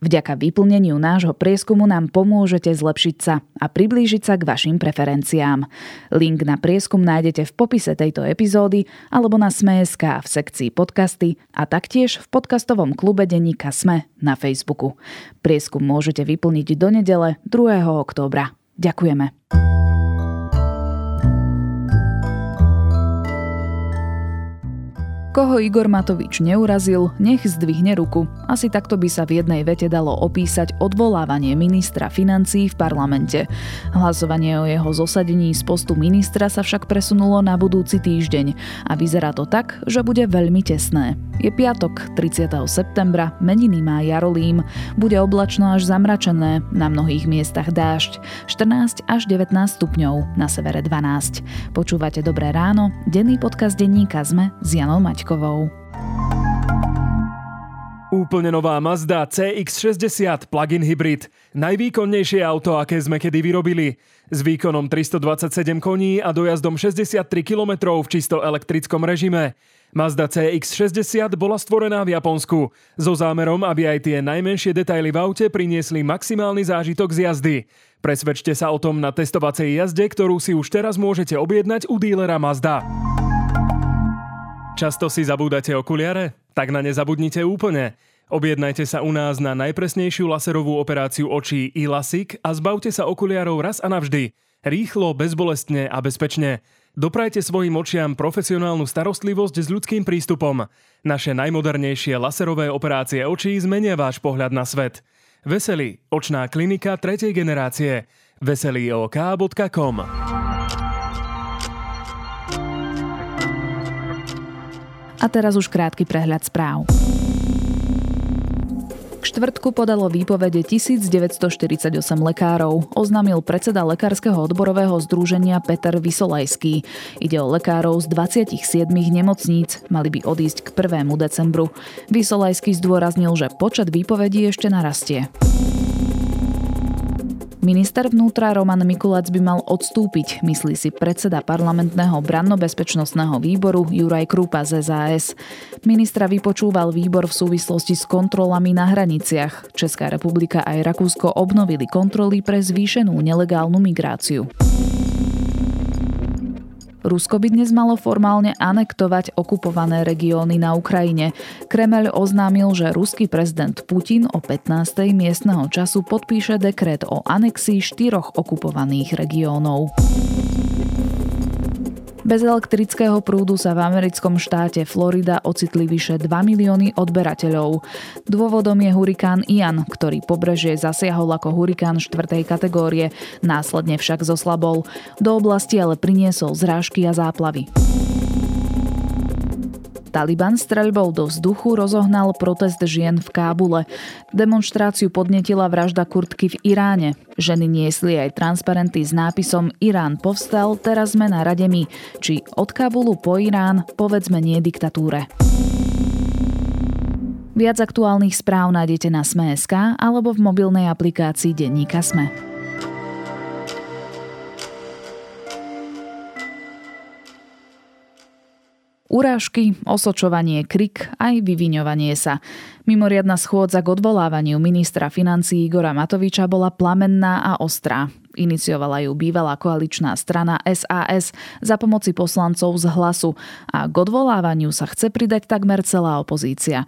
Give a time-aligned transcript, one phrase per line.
[0.00, 5.66] Vďaka vyplneniu nášho prieskumu nám pomôžete zlepšiť sa a priblížiť sa k vašim preferenciám.
[6.14, 11.66] Link na prieskum nájdete v popise tejto epizódy alebo na Sme.sk v sekcii podcasty a
[11.66, 14.94] taktiež v podcastovom klube denníka Sme na Facebooku.
[15.42, 17.84] Prieskum môžete vyplniť do nedele 2.
[17.84, 18.54] októbra.
[18.78, 19.97] Ďakujeme.
[25.38, 28.26] Koho Igor Matovič neurazil, nech zdvihne ruku.
[28.50, 33.46] Asi takto by sa v jednej vete dalo opísať odvolávanie ministra financií v parlamente.
[33.94, 38.58] Hlasovanie o jeho zosadení z postu ministra sa však presunulo na budúci týždeň
[38.90, 41.14] a vyzerá to tak, že bude veľmi tesné.
[41.38, 42.50] Je piatok, 30.
[42.66, 44.66] septembra, meniny má Jarolím.
[44.98, 48.18] Bude oblačno až zamračené, na mnohých miestach dážď.
[48.50, 51.46] 14 až 19 stupňov, na severe 12.
[51.78, 55.70] Počúvate Dobré ráno, denný podcast denníka ZME s Janou Maťkovou.
[58.08, 61.30] Úplne nová Mazda CX-60 plug-in hybrid.
[61.54, 64.00] Najvýkonnejšie auto, aké sme kedy vyrobili.
[64.32, 69.54] S výkonom 327 koní a dojazdom 63 km v čisto elektrickom režime.
[69.88, 72.68] Mazda CX-60 bola stvorená v Japonsku
[73.00, 77.56] so zámerom, aby aj tie najmenšie detaily v aute priniesli maximálny zážitok z jazdy.
[78.04, 82.36] Presvedčte sa o tom na testovacej jazde, ktorú si už teraz môžete objednať u dílera
[82.36, 82.84] Mazda.
[84.78, 86.36] Často si zabúdate okuliare?
[86.52, 87.98] Tak na ne zabudnite úplne.
[88.28, 93.80] Objednajte sa u nás na najpresnejšiu laserovú operáciu očí e-LASIK a zbavte sa okuliarov raz
[93.80, 94.36] a navždy.
[94.68, 96.60] Rýchlo, bezbolestne a bezpečne.
[96.98, 100.66] Doprajte svojim očiam profesionálnu starostlivosť s ľudským prístupom.
[101.06, 105.06] Naše najmodernejšie laserové operácie očí zmenia váš pohľad na svet.
[105.46, 108.10] Veselý, očná klinika tretej generácie.
[108.42, 109.96] veselýok.com
[115.22, 116.82] A teraz už krátky prehľad správ
[119.38, 126.82] štvrtku podalo výpovede 1948 lekárov, oznámil predseda Lekárskeho odborového združenia Peter Vysolajský.
[127.22, 131.14] Ide o lekárov z 27 nemocníc, mali by odísť k 1.
[131.14, 131.70] decembru.
[132.10, 135.30] Vysolajský zdôraznil, že počet výpovedí ešte narastie.
[137.58, 144.62] Minister vnútra Roman Mikulac by mal odstúpiť, myslí si predseda parlamentného brannobezpečnostného výboru Juraj Krúpa
[144.62, 145.34] z SAS.
[145.82, 149.74] Ministra vypočúval výbor v súvislosti s kontrolami na hraniciach.
[149.74, 154.46] Česká republika aj Rakúsko obnovili kontroly pre zvýšenú nelegálnu migráciu.
[157.08, 161.32] Rusko by dnes malo formálne anektovať okupované regióny na Ukrajine.
[161.64, 165.16] Kremel oznámil, že ruský prezident Putin o 15.
[165.16, 169.88] miestneho času podpíše dekret o anexii štyroch okupovaných regiónov.
[172.26, 177.86] Bez elektrického prúdu sa v americkom štáte Florida ocitli vyše 2 milióny odberateľov.
[178.26, 182.42] Dôvodom je hurikán Ian, ktorý pobrežie zasiahol ako hurikán 4.
[182.42, 183.14] kategórie,
[183.46, 184.82] následne však zoslabol.
[185.22, 187.70] Do oblasti ale priniesol zrážky a záplavy.
[190.08, 193.84] Taliban streľbou do vzduchu rozohnal protest žien v Kábule.
[194.32, 197.14] Demonstráciu podnetila vražda kurtky v Iráne.
[197.36, 201.84] Ženy niesli aj transparenty s nápisom Irán povstal, teraz sme na rade my.
[202.18, 205.28] Či od Kábulu po Irán, povedzme nie diktatúre.
[207.58, 212.47] Viac aktuálnych správ nájdete na Sme.sk alebo v mobilnej aplikácii Denníka Sme.
[219.08, 222.44] Urážky, osočovanie, krik aj vyviňovanie sa.
[222.84, 228.12] Mimoriadna schôdza k odvolávaniu ministra financií Igora Matoviča bola plamenná a ostrá.
[228.36, 231.32] Iniciovala ju bývalá koaličná strana SAS
[231.64, 233.32] za pomoci poslancov z hlasu
[233.72, 236.84] a k odvolávaniu sa chce pridať takmer celá opozícia.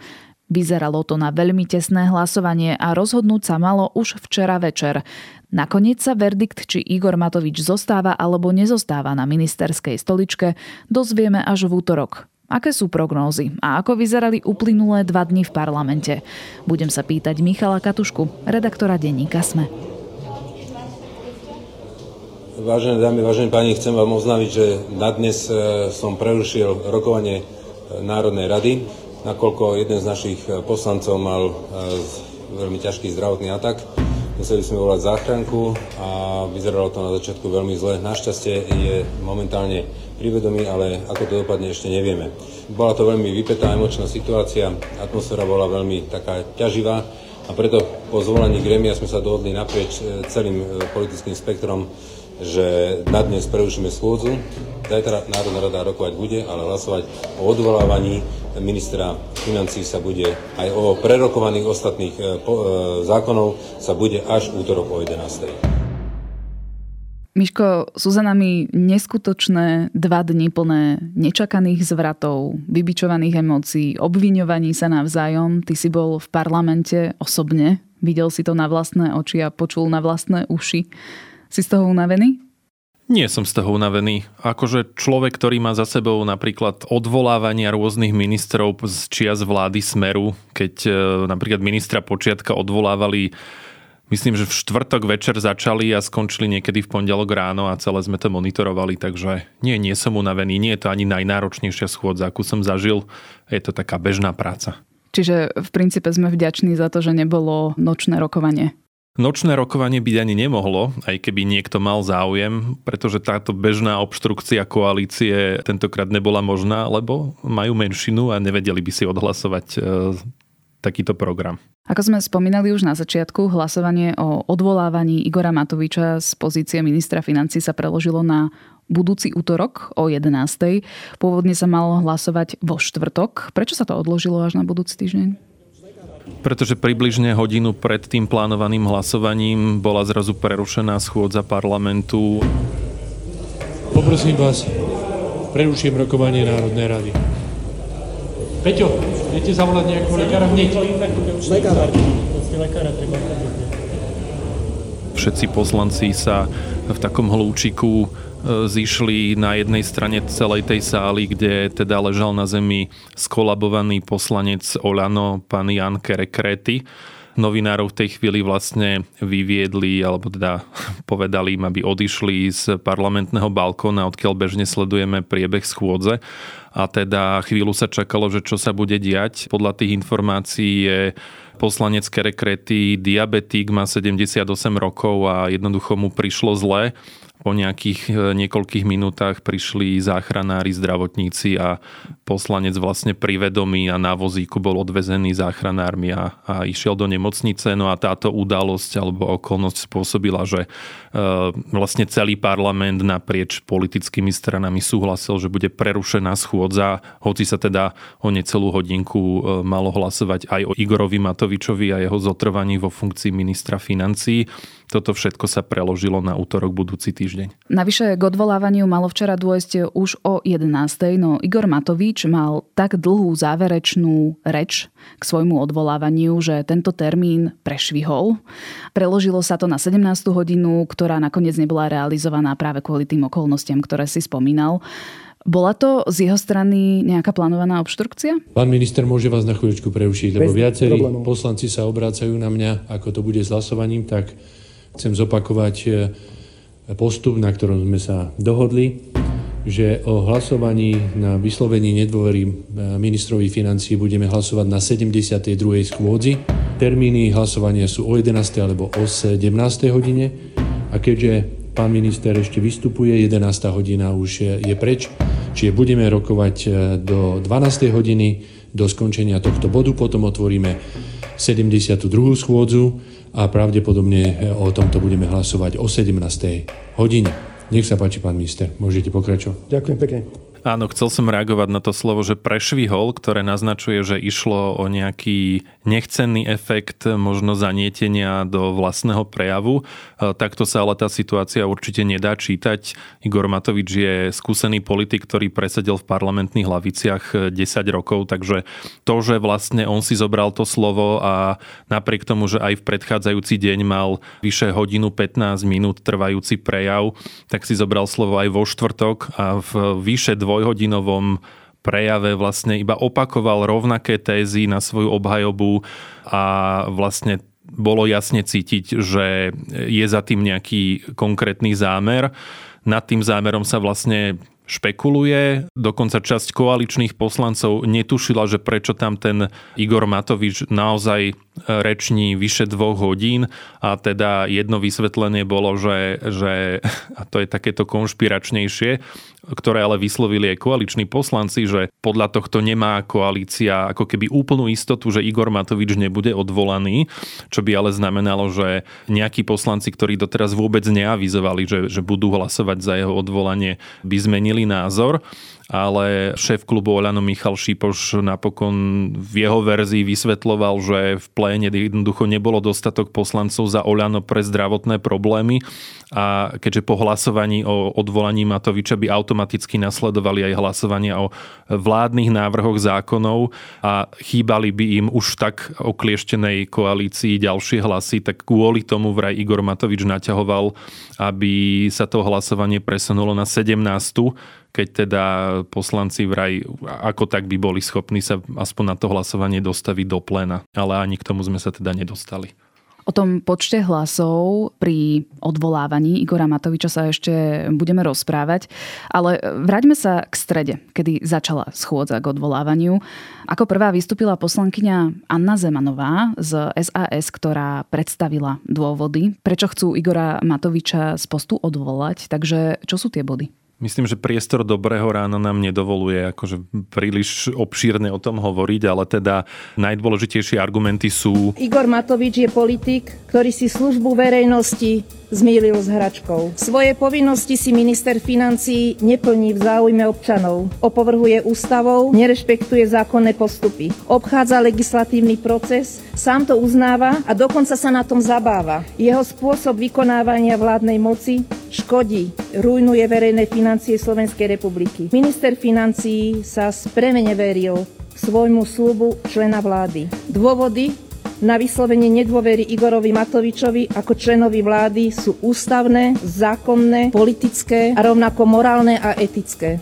[0.50, 5.06] Vyzeralo to na veľmi tesné hlasovanie a rozhodnúť sa malo už včera večer.
[5.54, 10.58] Nakoniec sa verdikt, či Igor Matovič zostáva alebo nezostáva na ministerskej stoličke,
[10.90, 12.26] dozvieme až v útorok.
[12.50, 16.26] Aké sú prognózy a ako vyzerali uplynulé dva dni v parlamente?
[16.66, 19.70] Budem sa pýtať Michala Katušku, redaktora denníka SME.
[22.60, 24.66] Vážené dámy, vážení páni, chcem vám oznámiť, že
[24.98, 27.44] na dnes e, som prerušil rokovanie e,
[28.04, 28.72] Národnej rady
[29.24, 31.54] nakoľko jeden z našich eh, poslancov mal eh,
[32.56, 33.82] veľmi ťažký zdravotný atak.
[34.40, 36.08] Museli sme volať záchranku a
[36.48, 38.00] vyzeralo to na začiatku veľmi zle.
[38.00, 39.84] Našťastie je momentálne
[40.16, 42.32] privedomí, ale ako to dopadne ešte nevieme.
[42.72, 47.04] Bola to veľmi vypetá emočná situácia, atmosféra bola veľmi taká ťaživá
[47.48, 47.82] a preto
[48.14, 51.90] po zvolaní gremia sme sa dohodli naprieč e, celým e, politickým spektrom,
[52.40, 54.36] že na dnes prerušíme schôdzu.
[54.90, 57.06] Zajtra Národná rada rokovať bude, ale hlasovať
[57.38, 58.24] o odvolávaní
[58.58, 59.14] ministra
[59.46, 62.22] financí sa bude aj o prerokovaných ostatných e,
[63.06, 65.80] zákonov sa bude až útorok o 11.
[67.30, 75.62] Miško, sú za nami neskutočné dva dni plné nečakaných zvratov, vybičovaných emócií, obviňovaní sa navzájom.
[75.62, 80.02] Ty si bol v parlamente osobne, videl si to na vlastné oči a počul na
[80.02, 80.90] vlastné uši.
[81.50, 82.38] Si z toho unavený?
[83.10, 84.22] Nie som z toho unavený.
[84.38, 90.74] Akože človek, ktorý má za sebou napríklad odvolávania rôznych ministrov z čias vlády Smeru, keď
[90.86, 90.90] e,
[91.26, 93.34] napríklad ministra Počiatka odvolávali
[94.10, 98.18] Myslím, že v štvrtok večer začali a skončili niekedy v pondelok ráno a celé sme
[98.18, 102.66] to monitorovali, takže nie, nie som unavený, nie je to ani najnáročnejšia schôdza, akú som
[102.66, 103.06] zažil,
[103.46, 104.82] je to taká bežná práca.
[105.14, 108.74] Čiže v princípe sme vďační za to, že nebolo nočné rokovanie.
[109.18, 115.58] Nočné rokovanie byť ani nemohlo, aj keby niekto mal záujem, pretože táto bežná obštrukcia koalície
[115.66, 119.78] tentokrát nebola možná, lebo majú menšinu a nevedeli by si odhlasovať e,
[120.78, 121.58] takýto program.
[121.90, 127.58] Ako sme spomínali už na začiatku, hlasovanie o odvolávaní Igora Matoviča z pozície ministra financí
[127.58, 128.54] sa preložilo na
[128.86, 130.86] budúci útorok o 11.
[131.18, 133.50] Pôvodne sa malo hlasovať vo štvrtok.
[133.50, 135.49] Prečo sa to odložilo až na budúci týždeň?
[136.40, 142.40] Pretože približne hodinu pred tým plánovaným hlasovaním bola zrazu prerušená schôdza parlamentu.
[143.92, 144.64] Poprosím vás,
[145.52, 147.10] preruším rokovanie Národnej rady.
[148.60, 148.92] Peťo,
[149.32, 150.68] viete zavolať nejakého lekára hneď?
[151.48, 151.84] Lekára.
[155.16, 156.48] Všetci poslanci sa
[156.88, 158.08] v takom hlúčiku
[158.44, 165.44] zišli na jednej strane celej tej sály, kde teda ležal na zemi skolabovaný poslanec Olano,
[165.44, 166.84] pán Jan Kerekrety
[167.38, 170.60] novinárov v tej chvíli vlastne vyviedli, alebo teda
[171.10, 176.20] povedali im, aby odišli z parlamentného balkóna, odkiaľ bežne sledujeme priebeh schôdze.
[176.70, 179.50] A teda chvíľu sa čakalo, že čo sa bude diať.
[179.50, 181.00] Podľa tých informácií je
[181.58, 184.46] poslanec Kerekrety diabetik, má 78
[184.78, 186.96] rokov a jednoducho mu prišlo zle
[187.40, 191.80] po nejakých e, niekoľkých minútach prišli záchranári, zdravotníci a
[192.28, 197.72] poslanec vlastne pri vedomí a na vozíku bol odvezený záchranármi a, a išiel do nemocnice.
[197.74, 200.68] No a táto udalosť alebo okolnosť spôsobila, že e,
[201.72, 206.59] vlastne celý parlament naprieč politickými stranami súhlasil, že bude prerušená schôdza,
[207.22, 212.18] hoci sa teda o necelú hodinku e, malo hlasovať aj o Igorovi Matovičovi a jeho
[212.20, 214.44] zotrvaní vo funkcii ministra financí.
[214.90, 217.70] Toto všetko sa preložilo na útorok budúci týždeň.
[217.70, 220.66] Navyše k odvolávaniu malo včera dôjsť už o 11.
[221.14, 228.42] No Igor Matovič mal tak dlhú záverečnú reč k svojmu odvolávaniu, že tento termín prešvihol.
[228.90, 230.02] Preložilo sa to na 17.
[230.34, 234.82] hodinu, ktorá nakoniec nebola realizovaná práve kvôli tým okolnostiam, ktoré si spomínal.
[235.48, 238.52] Bola to z jeho strany nejaká plánovaná obštrukcia?
[238.52, 243.08] Pán minister, môže vás na chvíľočku preušiť, lebo viacerí poslanci sa obrácajú na mňa, ako
[243.08, 244.36] to bude s hlasovaním, tak
[244.94, 245.90] Chcem zopakovať e,
[246.98, 249.14] postup, na ktorom sme sa dohodli,
[249.62, 252.50] že o hlasovaní na vyslovení nedôvery e,
[252.98, 255.54] ministrovi financí budeme hlasovať na 72.
[255.86, 256.42] schôdzi.
[256.82, 258.34] Termíny hlasovania sú o 11.
[258.58, 259.46] alebo o 17.
[259.94, 260.34] hodine
[260.90, 263.70] a keďže pán minister ešte vystupuje, 11.
[263.70, 265.06] hodina už je, je preč,
[265.54, 266.68] čiže budeme rokovať e,
[267.00, 267.90] do 12.
[267.90, 268.28] hodiny,
[268.70, 270.78] do skončenia tohto bodu, potom otvoríme
[271.34, 272.06] 72.
[272.36, 273.00] schôdzu
[273.34, 276.98] a pravdepodobne e, o tomto budeme hlasovať o 17.
[276.98, 277.30] hodine.
[277.70, 279.70] Nech sa páči, pán minister, môžete pokračovať.
[279.70, 280.49] Ďakujem pekne.
[280.60, 285.64] Áno, chcel som reagovať na to slovo, že prešvihol, ktoré naznačuje, že išlo o nejaký
[285.88, 289.80] nechcenný efekt, možno zanietenia do vlastného prejavu.
[290.20, 292.92] E, takto sa ale tá situácia určite nedá čítať.
[293.24, 297.56] Igor Matovič je skúsený politik, ktorý presedel v parlamentných hlaviciach 10
[297.88, 298.68] rokov, takže
[299.08, 301.56] to, že vlastne on si zobral to slovo a
[301.88, 307.16] napriek tomu, že aj v predchádzajúci deň mal vyše hodinu 15 minút trvajúci prejav,
[307.48, 309.70] tak si zobral slovo aj vo štvrtok a v
[310.04, 311.38] vyše dvojhodinovom
[311.86, 315.86] prejave vlastne iba opakoval rovnaké tézy na svoju obhajobu
[316.26, 316.42] a
[316.90, 317.38] vlastne
[317.70, 322.34] bolo jasne cítiť, že je za tým nejaký konkrétny zámer.
[322.82, 325.70] Nad tým zámerom sa vlastne špekuluje.
[325.74, 332.96] Dokonca časť koaličných poslancov netušila, že prečo tam ten Igor Matovič naozaj reční vyše dvoch
[332.98, 333.50] hodín
[333.82, 336.52] a teda jedno vysvetlenie bolo, že, že
[337.20, 339.02] a to je takéto konšpiračnejšie,
[339.50, 345.10] ktoré ale vyslovili aj koaliční poslanci, že podľa tohto nemá koalícia ako keby úplnú istotu,
[345.10, 347.10] že Igor Matovič nebude odvolaný,
[347.50, 352.78] čo by ale znamenalo, že nejakí poslanci, ktorí doteraz vôbec neavizovali, že, že budú hlasovať
[352.78, 355.24] za jeho odvolanie, by zmenili názor
[355.70, 358.74] ale šéf klubu Oľano Michal Šipoš napokon
[359.14, 364.98] v jeho verzii vysvetloval, že v pléne jednoducho nebolo dostatok poslancov za Oľano pre zdravotné
[364.98, 365.62] problémy.
[366.10, 371.30] A keďže po hlasovaní o odvolaní Matoviča by automaticky nasledovali aj hlasovania o
[371.70, 378.82] vládnych návrhoch zákonov a chýbali by im už tak oklieštenej koalícii ďalšie hlasy, tak kvôli
[378.82, 380.74] tomu vraj Igor Matovič naťahoval,
[381.22, 383.70] aby sa to hlasovanie presunulo na 17
[384.70, 385.24] keď teda
[385.68, 390.62] poslanci vraj ako tak by boli schopní sa aspoň na to hlasovanie dostaviť do pléna.
[390.74, 392.54] Ale ani k tomu sme sa teda nedostali.
[393.08, 398.68] O tom počte hlasov pri odvolávaní Igora Matoviča sa ešte budeme rozprávať,
[399.08, 403.00] ale vráťme sa k strede, kedy začala schôdza k odvolávaniu.
[403.48, 411.18] Ako prvá vystúpila poslankyňa Anna Zemanová z SAS, ktorá predstavila dôvody, prečo chcú Igora Matoviča
[411.18, 412.28] z postu odvolať.
[412.30, 413.59] Takže čo sú tie body?
[413.80, 419.48] Myslím, že priestor dobrého rána nám nedovoluje akože príliš obšírne o tom hovoriť, ale teda
[419.80, 421.56] najdôležitejšie argumenty sú...
[421.56, 426.52] Igor Matovič je politik, ktorý si službu verejnosti zmýlil s hračkou.
[426.58, 430.68] Svoje povinnosti si minister financí neplní v záujme občanov.
[430.82, 433.90] Opovrhuje ústavou, nerešpektuje zákonné postupy.
[434.06, 438.84] Obchádza legislatívny proces, sám to uznáva a dokonca sa na tom zabáva.
[438.98, 445.06] Jeho spôsob vykonávania vládnej moci škodí, rujnuje verejné financie Slovenskej republiky.
[445.14, 447.86] Minister financí sa spremene veril
[448.18, 450.10] svojmu slubu člena vlády.
[450.28, 451.09] Dôvody
[451.40, 459.00] na vyslovenie nedôvery Igorovi Matovičovi ako členovi vlády sú ústavné, zákonné, politické a rovnako morálne
[459.00, 459.80] a etické.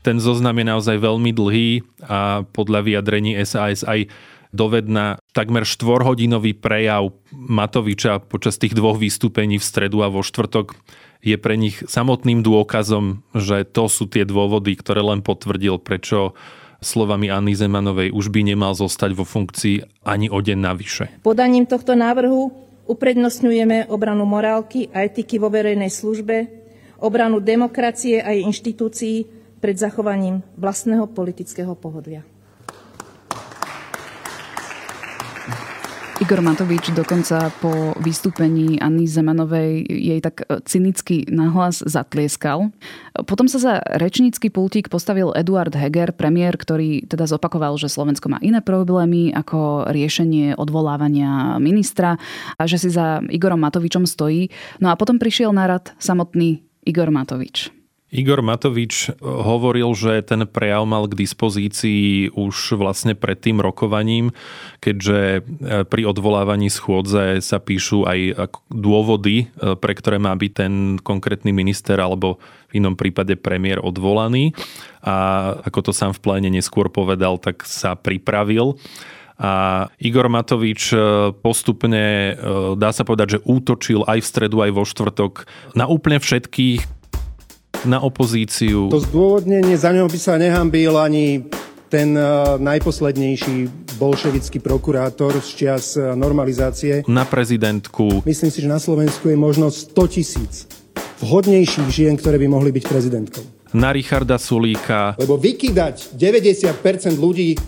[0.00, 1.70] Ten zoznam je naozaj veľmi dlhý
[2.08, 4.08] a podľa vyjadrení SAS aj
[4.56, 10.72] dovedná takmer štvorhodinový prejav Matoviča počas tých dvoch vystúpení v stredu a vo štvrtok
[11.20, 16.32] je pre nich samotným dôkazom, že to sú tie dôvody, ktoré len potvrdil, prečo
[16.78, 21.04] slovami Anny Zemanovej už by nemal zostať vo funkcii ani o deň navyše.
[21.26, 22.50] Podaním tohto návrhu
[22.88, 26.48] uprednostňujeme obranu morálky a etiky vo verejnej službe,
[27.02, 29.16] obranu demokracie a jej inštitúcií
[29.58, 32.22] pred zachovaním vlastného politického pohodlia.
[36.18, 42.74] Igor Matovič dokonca po vystúpení Anny Zemanovej jej tak e, cynicky nahlas zatlieskal.
[43.22, 48.42] Potom sa za rečnícky pultík postavil Eduard Heger, premiér, ktorý teda zopakoval, že Slovensko má
[48.42, 52.18] iné problémy ako riešenie odvolávania ministra
[52.58, 54.50] a že si za Igorom Matovičom stojí.
[54.82, 57.77] No a potom prišiel na rad samotný Igor Matovič.
[58.08, 64.32] Igor Matovič hovoril, že ten prejav mal k dispozícii už vlastne pred tým rokovaním,
[64.80, 65.40] keďže e,
[65.84, 72.00] pri odvolávaní schôdze sa píšu aj dôvody, e, pre ktoré má byť ten konkrétny minister
[72.00, 72.40] alebo
[72.72, 74.56] v inom prípade premiér odvolaný.
[75.04, 78.80] A ako to sám v pléne neskôr povedal, tak sa pripravil.
[79.36, 80.96] A Igor Matovič e,
[81.44, 82.32] postupne,
[82.80, 85.44] dá sa povedať, že útočil aj v stredu, aj vo štvrtok
[85.76, 86.97] na úplne všetkých,
[87.86, 88.90] na opozíciu.
[88.90, 91.46] To zdôvodnenie za ňou by sa nehambil ani
[91.88, 97.06] ten uh, najposlednejší bolševický prokurátor z čias uh, normalizácie.
[97.08, 98.22] Na prezidentku.
[98.26, 100.68] Myslím si, že na Slovensku je možno 100 tisíc
[101.18, 103.44] vhodnejších žien, ktoré by mohli byť prezidentkou.
[103.74, 105.18] Na Richarda Sulíka.
[105.20, 107.58] Lebo vykydať 90% ľudí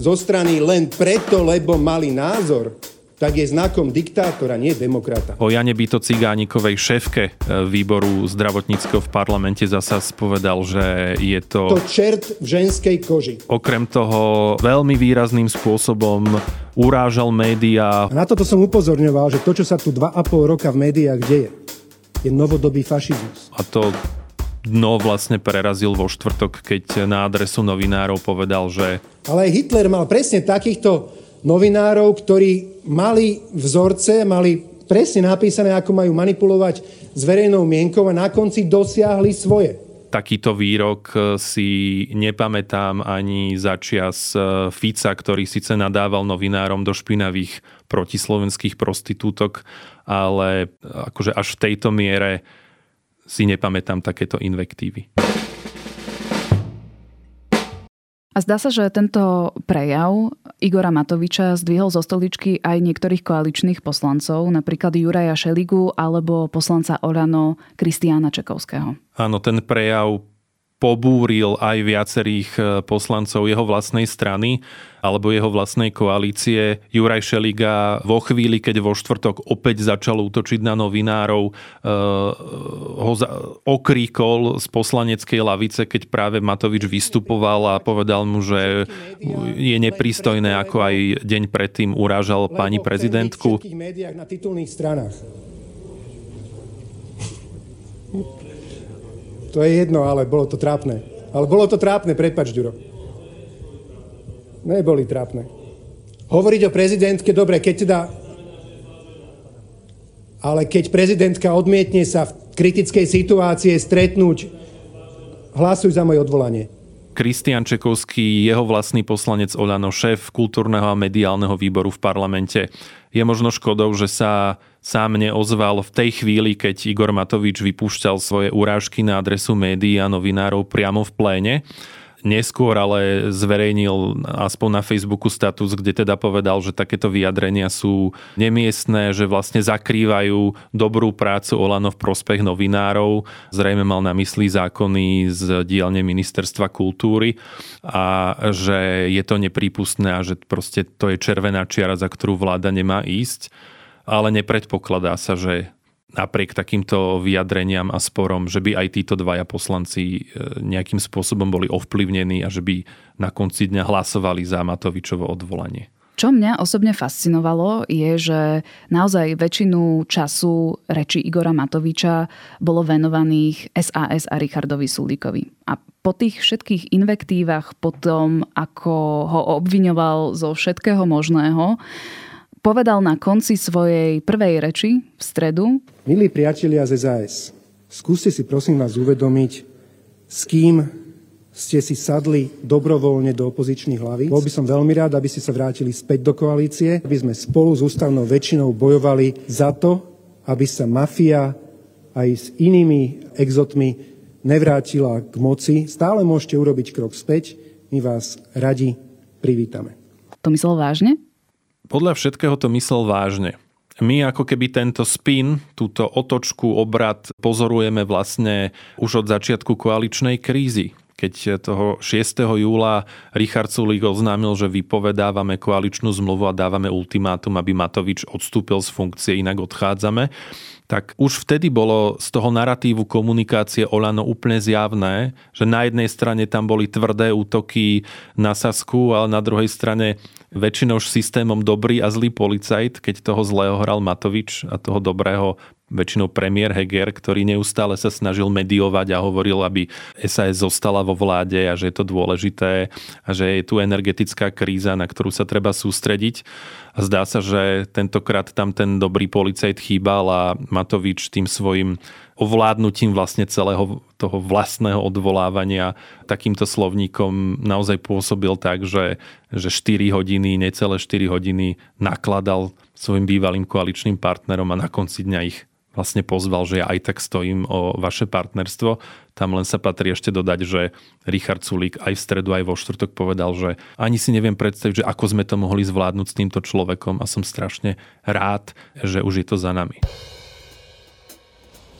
[0.00, 2.72] zo strany len preto, lebo mali názor,
[3.20, 5.36] tak je znakom diktátora, nie demokrata.
[5.44, 7.32] O Jane Byto Cigánikovej šéfke e,
[7.68, 11.68] výboru zdravotníckého v parlamente zasa povedal, že je to...
[11.68, 13.36] To čert v ženskej koži.
[13.44, 16.32] Okrem toho veľmi výrazným spôsobom
[16.80, 18.08] urážal médiá.
[18.08, 20.16] A na toto som upozorňoval, že to, čo sa tu 2,5
[20.48, 21.48] roka v médiách deje,
[22.24, 23.52] je novodobý fašizmus.
[23.52, 23.92] A to
[24.64, 29.04] dno vlastne prerazil vo štvrtok, keď na adresu novinárov povedal, že...
[29.28, 36.12] Ale aj Hitler mal presne takýchto novinárov, ktorí mali vzorce, mali presne napísané, ako majú
[36.12, 36.82] manipulovať
[37.14, 39.78] s verejnou mienkou a na konci dosiahli svoje.
[40.10, 41.68] Takýto výrok eh, si
[42.10, 49.62] nepamätám ani za čias eh, Fica, ktorý síce nadával novinárom do špinavých protislovenských prostitútok,
[50.06, 52.42] ale akože až v tejto miere
[53.30, 55.06] si nepamätám takéto invektívy.
[58.40, 60.32] Zdá sa, že tento prejav
[60.64, 67.60] Igora Matoviča zdvihol zo stoličky aj niektorých koaličných poslancov, napríklad Juraja Šeligu alebo poslanca Orano
[67.76, 68.96] Kristiána Čekovského.
[69.20, 70.24] Áno, ten prejav
[70.80, 74.64] pobúril aj viacerých e, poslancov jeho vlastnej strany
[75.04, 76.80] alebo jeho vlastnej koalície.
[76.92, 81.52] Juraj Šeliga vo chvíli, keď vo štvrtok opäť začal útočiť na novinárov, e,
[82.96, 83.12] ho
[83.68, 88.88] okríkol z poslaneckej lavice, keď práve Matovič vystupoval a povedal mu, že
[89.56, 90.96] je neprístojné, ako aj
[91.28, 93.60] deň predtým urážal pani prezidentku.
[94.16, 95.12] na titulných stranách
[99.50, 101.02] To je jedno, ale bolo to trápne.
[101.30, 102.74] Ale bolo to trápne, predpač, Ďuro.
[104.66, 105.46] Neboli trápne.
[106.30, 107.98] Hovoriť o prezidentke, dobre, keď teda...
[110.40, 114.48] Ale keď prezidentka odmietne sa v kritickej situácii stretnúť,
[115.52, 116.72] hlasuj za moje odvolanie.
[117.10, 122.60] Kristian Čekovský, jeho vlastný poslanec Olano, šéf kultúrneho a mediálneho výboru v parlamente.
[123.10, 128.48] Je možno škodou, že sa sám neozval v tej chvíli, keď Igor Matovič vypúšťal svoje
[128.54, 131.54] urážky na adresu médií a novinárov priamo v pléne
[132.26, 139.12] neskôr ale zverejnil aspoň na Facebooku status, kde teda povedal, že takéto vyjadrenia sú nemiestné,
[139.16, 143.24] že vlastne zakrývajú dobrú prácu Olano v prospech novinárov.
[143.52, 147.40] Zrejme mal na mysli zákony z dielne ministerstva kultúry
[147.84, 152.72] a že je to neprípustné a že proste to je červená čiara, za ktorú vláda
[152.72, 153.52] nemá ísť
[154.10, 155.70] ale nepredpokladá sa, že
[156.14, 160.20] napriek takýmto vyjadreniam a sporom, že by aj títo dvaja poslanci e,
[160.60, 162.82] nejakým spôsobom boli ovplyvnení a že by
[163.20, 165.92] na konci dňa hlasovali za Matovičovo odvolanie.
[166.20, 168.40] Čo mňa osobne fascinovalo je, že
[168.92, 172.28] naozaj väčšinu času reči Igora Matoviča
[172.60, 175.48] bolo venovaných SAS a Richardovi Sulíkovi.
[175.64, 178.92] A po tých všetkých invektívach, po tom, ako
[179.32, 181.80] ho obviňoval zo všetkého možného,
[182.60, 185.80] povedal na konci svojej prvej reči v stredu.
[186.04, 187.56] Milí priatelia z SAS,
[187.88, 189.52] skúste si prosím vás uvedomiť,
[190.28, 190.84] s kým
[191.50, 194.24] ste si sadli dobrovoľne do opozičných hlaví.
[194.30, 197.74] Bol by som veľmi rád, aby ste sa vrátili späť do koalície, aby sme spolu
[197.74, 199.98] s ústavnou väčšinou bojovali za to,
[200.46, 201.52] aby sa mafia
[202.14, 203.98] aj s inými exotmi
[204.46, 205.74] nevrátila k moci.
[205.90, 207.58] Stále môžete urobiť krok späť,
[207.90, 208.94] my vás radi
[209.42, 209.98] privítame.
[210.40, 211.29] To myslel vážne?
[211.90, 213.58] Podľa všetkého to myslel vážne.
[214.00, 220.96] My ako keby tento spin, túto otočku, obrad pozorujeme vlastne už od začiatku koaličnej krízy
[221.20, 222.16] keď toho 6.
[222.64, 223.04] júla
[223.36, 229.36] Richard Sulík oznámil, že vypovedávame koaličnú zmluvu a dávame ultimátum, aby Matovič odstúpil z funkcie,
[229.36, 230.32] inak odchádzame
[230.90, 236.50] tak už vtedy bolo z toho narratívu komunikácie Olano úplne zjavné, že na jednej strane
[236.50, 238.02] tam boli tvrdé útoky
[238.34, 240.18] na Sasku, ale na druhej strane
[240.50, 245.54] väčšinou už systémom dobrý a zlý policajt, keď toho zlého hral Matovič a toho dobrého
[245.90, 249.90] väčšinou premiér Heger, ktorý neustále sa snažil mediovať a hovoril, aby
[250.22, 252.88] SAS zostala vo vláde a že je to dôležité
[253.26, 256.46] a že je tu energetická kríza, na ktorú sa treba sústrediť.
[256.94, 261.98] A zdá sa, že tentokrát tam ten dobrý policajt chýbal a Matovič tým svojim
[262.40, 265.92] ovládnutím vlastne celého toho vlastného odvolávania
[266.24, 269.20] takýmto slovníkom naozaj pôsobil tak, že,
[269.52, 275.40] že 4 hodiny, necelé 4 hodiny nakladal svojim bývalým koaličným partnerom a na konci dňa
[275.44, 275.68] ich
[276.00, 278.96] vlastne pozval, že ja aj tak stojím o vaše partnerstvo.
[279.36, 280.96] Tam len sa patrí ešte dodať, že
[281.28, 285.08] Richard Sulík aj v stredu, aj vo štvrtok povedal, že ani si neviem predstaviť, že
[285.08, 289.46] ako sme to mohli zvládnuť s týmto človekom a som strašne rád, že už je
[289.46, 290.00] to za nami.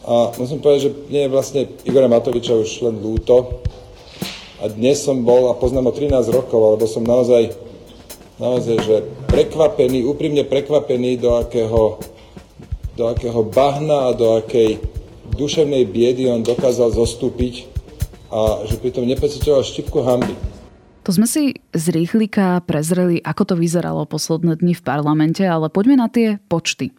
[0.00, 3.60] A musím povedať, že nie je vlastne Igora Matoviča už len lúto.
[4.64, 7.52] A dnes som bol, a poznám ho 13 rokov, alebo som naozaj,
[8.40, 8.96] naozaj, že
[9.28, 12.00] prekvapený, úprimne prekvapený, do akého
[13.00, 14.76] do akého bahna a do akej
[15.32, 17.64] duševnej biedy on dokázal zostúpiť
[18.28, 20.36] a že pritom nepocitoval štipku hamby.
[21.08, 25.96] To sme si z rýchlika prezreli, ako to vyzeralo posledné dni v parlamente, ale poďme
[25.96, 26.92] na tie počty.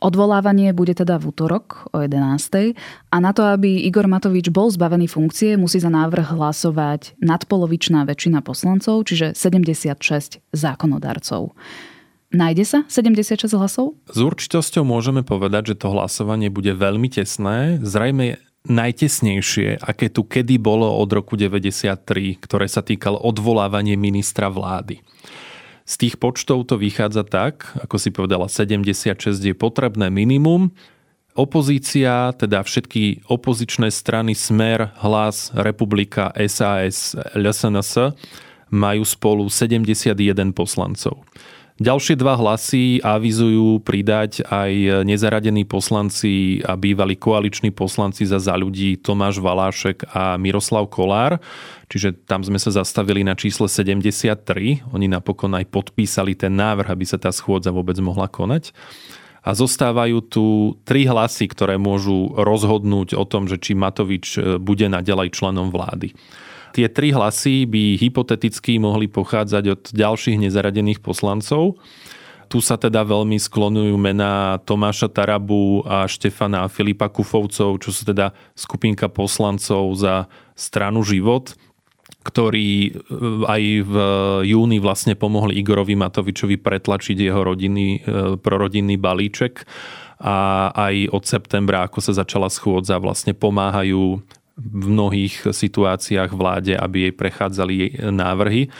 [0.00, 2.72] Odvolávanie bude teda v útorok o 11.
[3.12, 8.40] a na to, aby Igor Matovič bol zbavený funkcie, musí za návrh hlasovať nadpolovičná väčšina
[8.40, 11.52] poslancov, čiže 76 zákonodarcov.
[12.34, 13.94] Nájde sa 76 hlasov?
[14.10, 17.78] S určitosťou môžeme povedať, že to hlasovanie bude veľmi tesné.
[17.78, 21.94] Zrejme najtesnejšie, aké tu kedy bolo od roku 93,
[22.42, 24.98] ktoré sa týkalo odvolávanie ministra vlády.
[25.86, 30.74] Z tých počtov to vychádza tak, ako si povedala, 76 je potrebné minimum.
[31.38, 38.16] Opozícia, teda všetky opozičné strany Smer, Hlas, Republika, SAS, LSNS
[38.72, 40.16] majú spolu 71
[40.56, 41.22] poslancov.
[41.74, 48.94] Ďalšie dva hlasy avizujú pridať aj nezaradení poslanci a bývalí koaliční poslanci za za ľudí
[49.02, 51.42] Tomáš Valášek a Miroslav Kolár.
[51.90, 54.86] Čiže tam sme sa zastavili na čísle 73.
[54.94, 58.70] Oni napokon aj podpísali ten návrh, aby sa tá schôdza vôbec mohla konať.
[59.42, 60.44] A zostávajú tu
[60.86, 66.14] tri hlasy, ktoré môžu rozhodnúť o tom, že či Matovič bude naďalej členom vlády.
[66.74, 71.78] Tie tri hlasy by hypoteticky mohli pochádzať od ďalších nezaradených poslancov.
[72.50, 78.34] Tu sa teda veľmi sklonujú mená Tomáša Tarabu a Štefana Filipa Kufovcov, čo sú teda
[78.58, 80.26] skupinka poslancov za
[80.58, 81.54] stranu Život,
[82.26, 82.90] ktorí e,
[83.46, 83.94] aj v
[84.50, 89.62] júni vlastne pomohli Igorovi Matovičovi pretlačiť jeho rodinný, e, prorodinný balíček
[90.18, 94.20] a aj od septembra, ako sa začala schôdza, vlastne pomáhajú
[94.54, 97.76] v mnohých situáciách vláde, aby jej prechádzali
[98.10, 98.70] návrhy.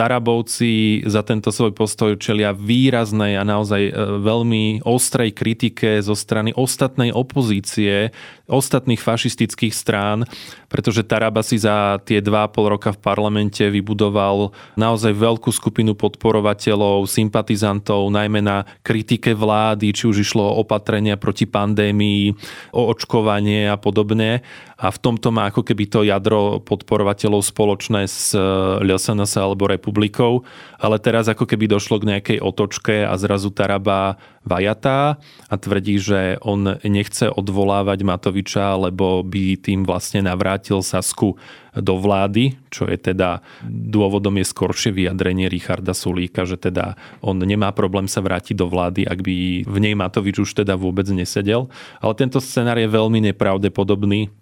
[0.00, 3.92] Tarabovci za tento svoj postoj čelia výraznej a naozaj e,
[4.22, 8.08] veľmi ostrej kritike zo strany ostatnej opozície,
[8.48, 10.24] ostatných fašistických strán,
[10.72, 18.08] pretože Taraba si za tie 2,5 roka v parlamente vybudoval naozaj veľkú skupinu podporovateľov, sympatizantov,
[18.08, 22.32] najmä na kritike vlády, či už išlo o opatrenia proti pandémii,
[22.72, 24.40] o očkovanie a podobne.
[24.80, 28.40] A v tomto má ako keby to jadro podporovateľov spoločné s e,
[28.80, 30.48] LSNS alebo republikou,
[30.80, 35.20] ale teraz ako keby došlo k nejakej otočke a zrazu Taraba vajatá
[35.52, 41.36] a tvrdí, že on nechce odvolávať Matoviča, lebo by tým vlastne navrátil Sasku
[41.76, 47.70] do vlády, čo je teda dôvodom je skoršie vyjadrenie Richarda Sulíka, že teda on nemá
[47.70, 51.68] problém sa vrátiť do vlády, ak by v nej Matovič už teda vôbec nesedel.
[52.00, 54.32] Ale tento scenár je veľmi nepravdepodobný,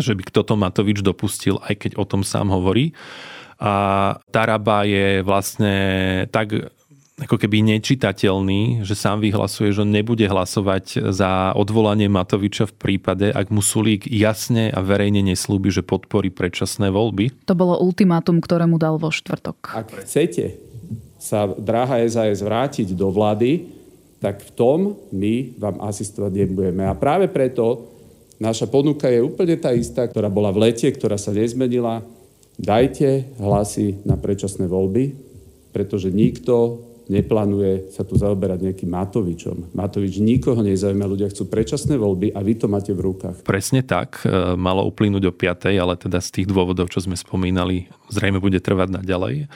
[0.00, 2.94] že by kto to Matovič dopustil, aj keď o tom sám hovorí.
[3.62, 5.74] A Taraba je vlastne
[6.32, 6.72] tak
[7.22, 13.52] ako keby nečitateľný, že sám vyhlasuje, že nebude hlasovať za odvolanie Matoviča v prípade, ak
[13.54, 17.46] mu Sulík jasne a verejne neslúbi, že podporí predčasné voľby.
[17.46, 19.76] To bolo ultimátum, ktoré mu dal vo štvrtok.
[19.76, 20.56] Ak chcete
[21.22, 23.70] sa dráha SAS vrátiť do vlády,
[24.18, 24.78] tak v tom
[25.14, 26.82] my vám asistovať nebudeme.
[26.86, 27.91] A práve preto
[28.42, 32.02] naša ponuka je úplne tá istá, ktorá bola v lete, ktorá sa nezmenila.
[32.58, 35.14] Dajte hlasy na predčasné voľby,
[35.70, 39.74] pretože nikto neplánuje sa tu zaoberať nejakým Matovičom.
[39.74, 43.42] Matovič nikoho nezaujíma, ľudia chcú predčasné voľby a vy to máte v rukách.
[43.46, 47.90] Presne tak, e, malo uplynúť o 5, ale teda z tých dôvodov, čo sme spomínali,
[48.10, 49.50] zrejme bude trvať naďalej.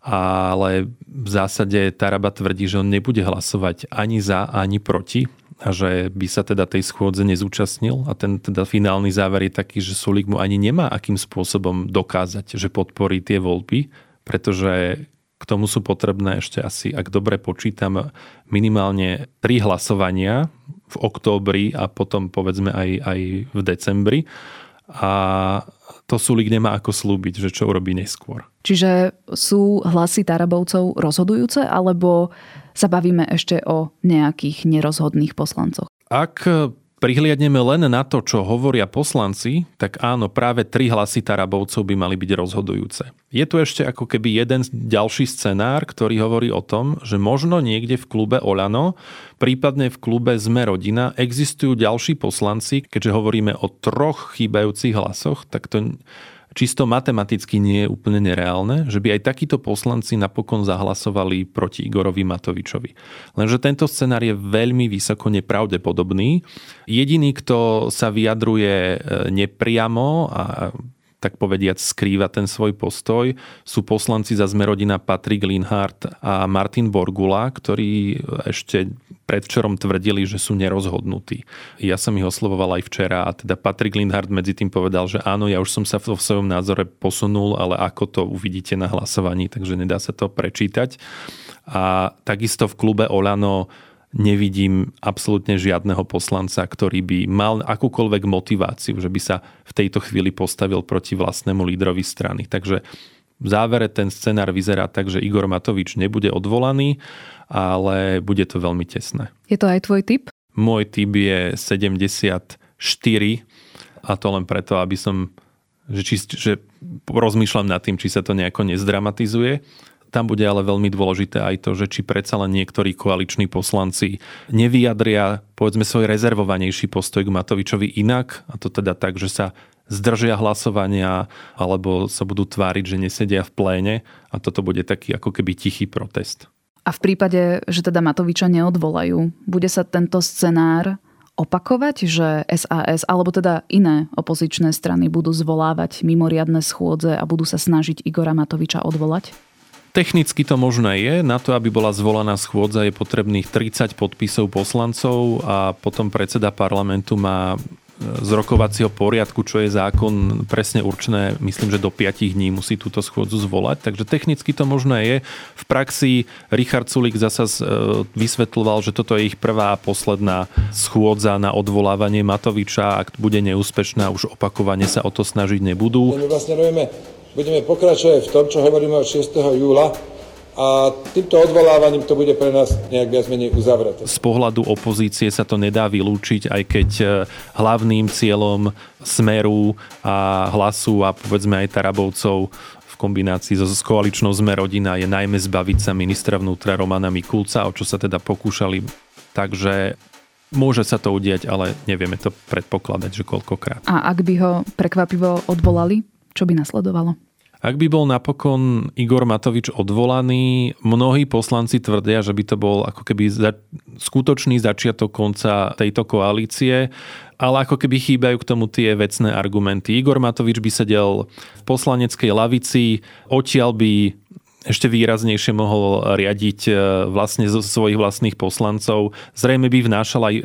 [0.00, 5.28] Ale v zásade Taraba tvrdí, že on nebude hlasovať ani za, ani proti
[5.60, 9.78] a že by sa teda tej schôdze nezúčastnil a ten teda finálny záver je taký,
[9.84, 13.92] že Sulik mu ani nemá akým spôsobom dokázať, že podporí tie voľby,
[14.24, 15.04] pretože
[15.40, 18.12] k tomu sú potrebné ešte asi, ak dobre počítam,
[18.48, 20.52] minimálne tri hlasovania
[20.92, 24.18] v októbri a potom povedzme aj, aj v decembri.
[24.90, 25.10] A
[26.10, 28.42] to Sulik nemá ako slúbiť, že čo urobí neskôr.
[28.66, 32.34] Čiže sú hlasy Tarabovcov rozhodujúce, alebo
[32.74, 35.86] sa bavíme ešte o nejakých nerozhodných poslancoch?
[36.10, 36.42] Ak
[37.00, 42.14] prihliadneme len na to, čo hovoria poslanci, tak áno, práve tri hlasy Tarabovcov by mali
[42.20, 43.04] byť rozhodujúce.
[43.32, 47.96] Je tu ešte ako keby jeden ďalší scenár, ktorý hovorí o tom, že možno niekde
[47.96, 49.00] v klube Olano,
[49.40, 55.72] prípadne v klube Sme rodina, existujú ďalší poslanci, keďže hovoríme o troch chýbajúcich hlasoch, tak
[55.72, 55.96] to
[56.54, 62.26] čisto matematicky nie je úplne nereálne, že by aj takíto poslanci napokon zahlasovali proti Igorovi
[62.26, 62.90] Matovičovi.
[63.38, 66.42] Lenže tento scenár je veľmi vysoko nepravdepodobný.
[66.90, 68.98] Jediný, kto sa vyjadruje e,
[69.30, 70.42] nepriamo a
[71.20, 77.52] tak povediať skrýva ten svoj postoj, sú poslanci za Zmerodina Patrik Linhardt a Martin Borgula,
[77.52, 78.88] ktorí ešte
[79.28, 81.46] predvčerom tvrdili, že sú nerozhodnutí.
[81.78, 85.46] Ja som ich oslovoval aj včera a teda Patrik Lindhardt medzi tým povedal, že áno,
[85.46, 89.78] ja už som sa vo svojom názore posunul, ale ako to uvidíte na hlasovaní, takže
[89.78, 90.98] nedá sa to prečítať.
[91.70, 93.70] A takisto v klube Olano
[94.10, 100.34] nevidím absolútne žiadneho poslanca, ktorý by mal akúkoľvek motiváciu, že by sa v tejto chvíli
[100.34, 102.50] postavil proti vlastnému lídrovi strany.
[102.50, 102.82] Takže
[103.40, 106.98] v závere ten scenár vyzerá tak, že Igor Matovič nebude odvolaný,
[107.48, 109.32] ale bude to veľmi tesné.
[109.48, 110.22] Je to aj tvoj typ?
[110.58, 112.58] Môj typ je 74
[114.00, 115.30] a to len preto, aby som
[115.90, 116.52] že, či, že
[117.10, 119.58] rozmýšľam nad tým, či sa to nejako nezdramatizuje
[120.10, 124.18] tam bude ale veľmi dôležité aj to, že či predsa len niektorí koaliční poslanci
[124.50, 129.46] nevyjadria povedzme svoj rezervovanejší postoj k Matovičovi inak, a to teda tak, že sa
[129.90, 131.26] zdržia hlasovania
[131.58, 133.94] alebo sa budú tváriť, že nesedia v pléne
[134.30, 136.46] a toto bude taký ako keby tichý protest.
[136.86, 140.96] A v prípade, že teda Matoviča neodvolajú, bude sa tento scenár
[141.36, 147.56] opakovať, že SAS alebo teda iné opozičné strany budú zvolávať mimoriadne schôdze a budú sa
[147.60, 149.32] snažiť Igora Matoviča odvolať?
[149.90, 151.14] Technicky to možné je.
[151.26, 157.18] Na to, aby bola zvolaná schôdza, je potrebných 30 podpisov poslancov a potom predseda parlamentu
[157.18, 157.58] má
[158.00, 163.04] z rokovacieho poriadku, čo je zákon presne určené, myslím, že do 5 dní musí túto
[163.04, 163.84] schôdzu zvolať.
[163.84, 165.16] Takže technicky to možné je.
[165.52, 166.12] V praxi
[166.48, 167.52] Richard Sulik zasa e,
[168.16, 173.04] vysvetľoval, že toto je ich prvá a posledná schôdza na odvolávanie Matoviča.
[173.04, 176.16] Ak bude neúspešná, už opakovane sa o to snažiť nebudú.
[176.16, 176.88] My vlastne budeme,
[177.40, 179.32] budeme pokračovať v tom, čo hovoríme od 6.
[179.56, 179.96] júla,
[180.60, 184.04] a týmto odvolávaním to bude pre nás nejak viac menej uzavreté.
[184.04, 187.06] Z pohľadu opozície sa to nedá vylúčiť, aj keď e,
[187.56, 188.68] hlavným cieľom
[189.00, 189.72] Smeru
[190.04, 192.52] a Hlasu a povedzme aj Tarabovcov
[192.84, 197.64] v kombinácii so, s koaličnou Sme rodina je najmä zbaviť sa ministra vnútra Romana Mikulca,
[197.64, 198.84] o čo sa teda pokúšali.
[199.32, 199.96] Takže
[200.50, 203.86] Môže sa to udiať, ale nevieme to predpokladať, že koľkokrát.
[203.86, 206.02] A ak by ho prekvapivo odvolali,
[206.34, 207.14] čo by nasledovalo?
[207.60, 213.04] Ak by bol napokon Igor Matovič odvolaný, mnohí poslanci tvrdia, že by to bol ako
[213.04, 213.52] keby za,
[214.00, 216.88] skutočný začiatok konca tejto koalície,
[217.36, 220.00] ale ako keby chýbajú k tomu tie vecné argumenty.
[220.00, 224.16] Igor Matovič by sedel v poslaneckej lavici, odtiaľ by
[224.60, 226.72] ešte výraznejšie mohol riadiť e,
[227.08, 229.16] vlastne zo svojich vlastných poslancov.
[229.32, 230.42] Zrejme by vnášal aj e,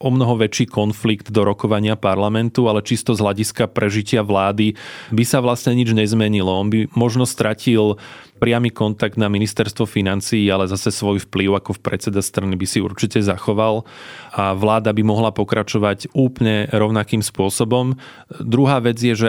[0.00, 4.72] o mnoho väčší konflikt do rokovania parlamentu, ale čisto z hľadiska prežitia vlády
[5.12, 6.48] by sa vlastne nič nezmenilo.
[6.48, 8.00] On by možno stratil
[8.40, 12.80] priamy kontakt na ministerstvo financií, ale zase svoj vplyv ako v predseda strany by si
[12.80, 13.84] určite zachoval
[14.32, 17.96] a vláda by mohla pokračovať úplne rovnakým spôsobom.
[18.40, 19.28] Druhá vec je,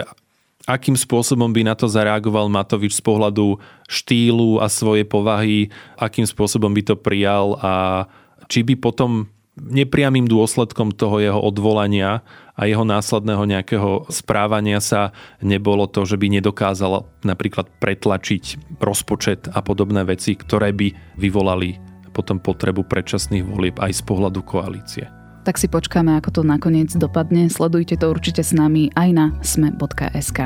[0.66, 6.72] akým spôsobom by na to zareagoval Matovič z pohľadu štýlu a svojej povahy, akým spôsobom
[6.72, 7.56] by to prijal?
[7.62, 8.04] A
[8.48, 12.22] či by potom nepriamým dôsledkom toho jeho odvolania
[12.54, 15.10] a jeho následného nejakého správania sa
[15.42, 21.78] nebolo to, že by nedokázal napríklad pretlačiť rozpočet a podobné veci, ktoré by vyvolali
[22.14, 27.50] potom potrebu predčasných volieb aj z pohľadu koalície tak si počkáme, ako to nakoniec dopadne.
[27.52, 30.38] Sledujte to určite s nami aj na sme.sk.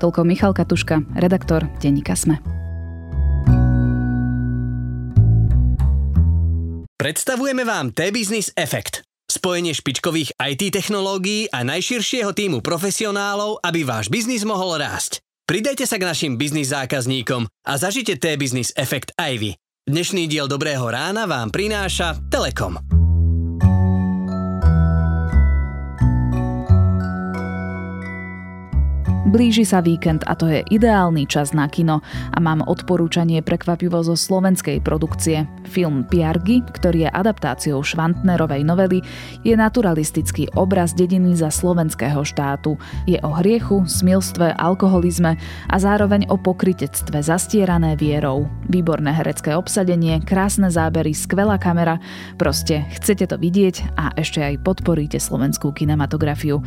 [0.00, 2.40] Toľko Michal Katuška, redaktor denníka Sme.
[6.94, 9.04] Predstavujeme vám T-Business Effect.
[9.28, 15.20] Spojenie špičkových IT technológií a najširšieho týmu profesionálov, aby váš biznis mohol rásť.
[15.44, 19.50] Pridajte sa k našim biznis zákazníkom a zažite T-Business Effect aj vy.
[19.84, 23.03] Dnešný diel Dobrého rána vám prináša Telekom.
[29.24, 34.20] Blíži sa víkend a to je ideálny čas na kino a mám odporúčanie prekvapivo zo
[34.20, 35.48] slovenskej produkcie.
[35.64, 39.00] Film Piargy, ktorý je adaptáciou Švantnerovej novely,
[39.40, 42.76] je naturalistický obraz dediny za slovenského štátu.
[43.08, 45.40] Je o hriechu, smilstve, alkoholizme
[45.72, 48.44] a zároveň o pokritectve zastierané vierou.
[48.68, 51.96] Výborné herecké obsadenie, krásne zábery, skvelá kamera,
[52.36, 56.60] proste chcete to vidieť a ešte aj podporíte slovenskú kinematografiu.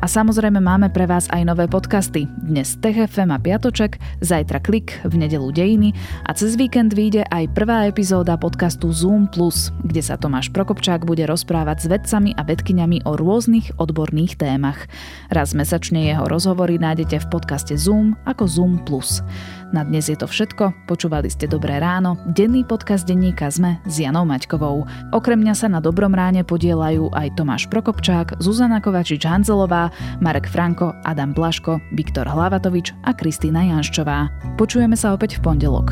[0.00, 2.24] A samozrejme máme pre vás aj nové podcasty.
[2.40, 5.92] Dnes TFM a Piatoček, zajtra Klik, v nedelu Dejiny
[6.24, 9.28] a cez víkend vyjde aj prvá epizóda podcastu Zoom+,
[9.84, 14.88] kde sa Tomáš Prokopčák bude rozprávať s vedcami a vedkyňami o rôznych odborných témach.
[15.28, 18.80] Raz mesačne jeho rozhovory nájdete v podcaste Zoom ako Zoom+.
[19.70, 20.90] Na dnes je to všetko.
[20.90, 24.82] Počúvali ste Dobré ráno, denný podcast denníka ZME s Janou Maťkovou.
[25.14, 31.30] Okrem mňa sa na Dobrom ráne podielajú aj Tomáš Prokopčák, Zuzana Kovačič-Hanzelová, Marek Franko, Adam
[31.30, 34.26] Blaško, Viktor Hlavatovič a Kristýna Janščová.
[34.58, 35.88] Počujeme sa opäť v pondelok.